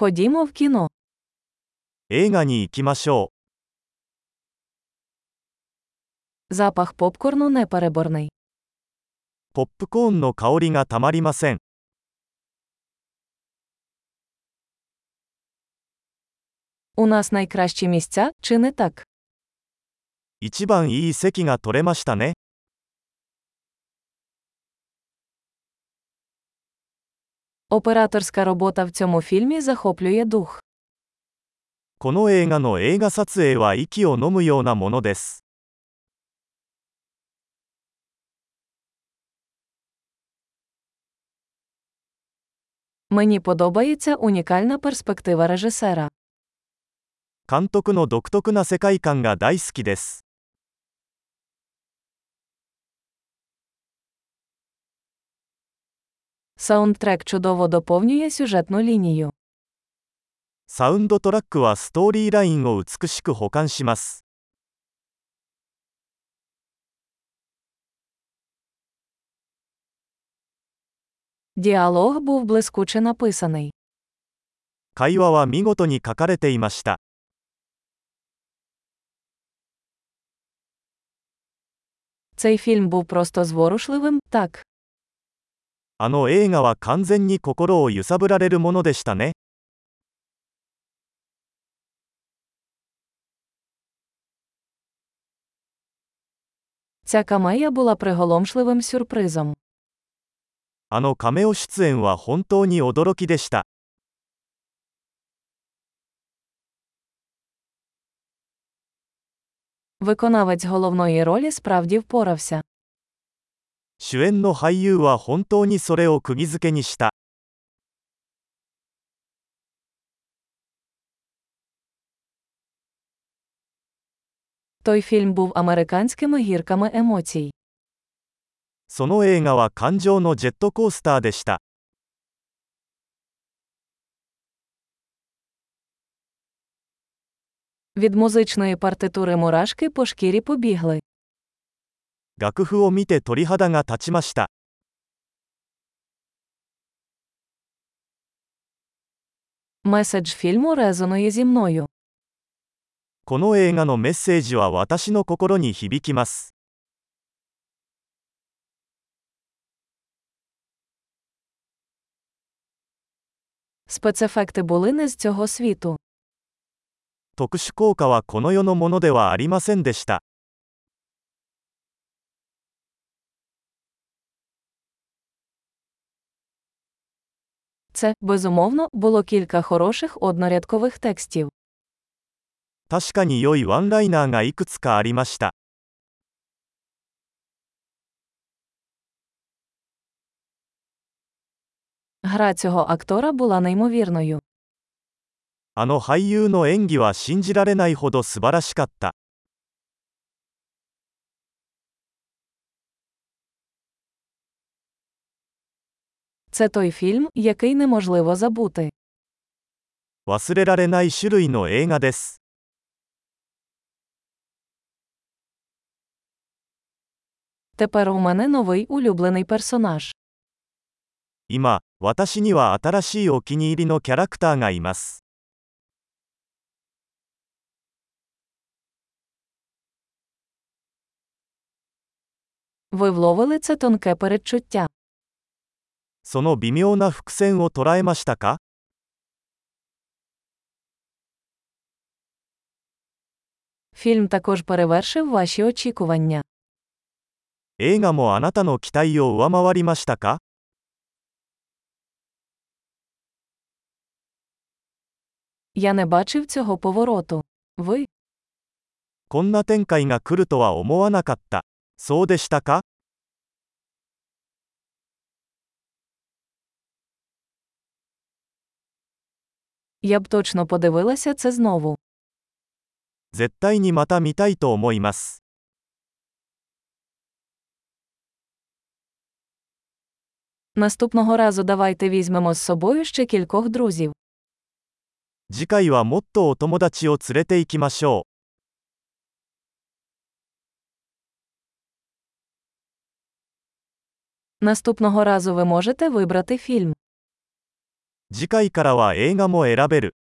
[0.00, 0.89] Ходімо в кіно.
[2.09, 3.31] 映画に行きましょ
[6.49, 8.27] Запах попкорну непереборний.
[8.27, 8.29] う。
[9.53, 11.57] ポップコーンの香りがたまりません。
[16.95, 19.03] У нас найкращі місця, чи не так?
[20.39, 22.33] 一番いい席が取れましたね。
[27.70, 30.62] Операторська робота в цьому фільмі захоплює дух.
[31.98, 35.42] この映画の映画撮影は息を飲むようなものです。
[43.10, 46.08] Мені подобається унікальна перспектива режисера.
[47.48, 50.24] 監督の独特な世界観が大好きです。
[56.60, 59.30] Саундтрек чудово доповнює сюжетну лінію.
[60.68, 64.24] サウンドトラックはストーリーラインを美しく保管します。
[71.56, 73.70] Діалог був блискуче написаний.
[74.94, 76.98] 会話は見事に書かれていました。
[82.36, 84.66] Цей фільм був просто зворушливим, так.
[86.00, 89.32] あの映画は完全に心を揺さぶられるものでしたね。
[97.06, 99.54] Ця камея була приголомшливим сюрпризом.
[100.88, 103.64] あのカメオ出演は本当に驚きでした。
[110.00, 112.62] Виконавець головної ролі справді впорався.
[114.00, 117.10] 主演の俳優は本当にそれを釘付けにした。
[124.84, 127.50] Той фільм був американськими гірками емоцій.
[128.88, 131.60] その映画は感情のジェットコースターでした。
[137.96, 141.00] Від музичної партитури мурашки по шкірі побігли.
[142.40, 144.50] 楽譜を見て鳥肌が立ちました。
[149.84, 151.86] Меседж фільму резонує зі мною.
[153.24, 156.54] この映画のメッセージは私の心に響きます。
[163.88, 165.96] Спецефекти були не з цього світу.
[167.36, 170.22] 特殊効果はこの世のものではありませんでした。
[178.00, 181.48] Це, безумовно, було кілька хороших однорядкових текстів.
[182.88, 185.52] 確かに良いワンライナーがいくつかありました。
[192.22, 194.40] Гра цього актора була неймовірною.
[195.74, 199.14] あの俳優の演技は信じられないほど素晴らしかった。
[206.60, 208.90] Це той фільм, який неможливо забути.
[210.26, 212.40] 忘れられない種類の映画です。
[217.76, 220.12] Тепер у мене новий улюблений персонаж.
[221.48, 225.22] 今、私には新しいお気に入りのキャラクターがいます。
[232.92, 234.86] Ви вловили це тонке передчуття.
[236.22, 238.58] その微妙な伏線を捉えましたか
[243.94, 246.42] Фільм також перевершив ваші очікування.
[247.78, 250.38] 映画もあなたの期待を上回りましたか
[255.74, 257.42] Я не бачив цього повороту.
[257.78, 258.06] Ви?
[259.28, 261.64] こんな展開が来るとは思わなかった。
[261.96, 262.82] そうでしたか
[270.02, 271.96] Я б точно подивилася це знову.
[273.32, 275.42] 絶対にまた見たいと思います。
[280.74, 284.12] Наступного разу давайте візьмемо з собою ще кількох друзів.
[285.52, 288.36] 次回はもっとお友達を連れて行きましょう。
[294.60, 296.94] Наступного разу ви можете вибрати фільм.
[298.33, 300.15] 次回からは映画も選べる。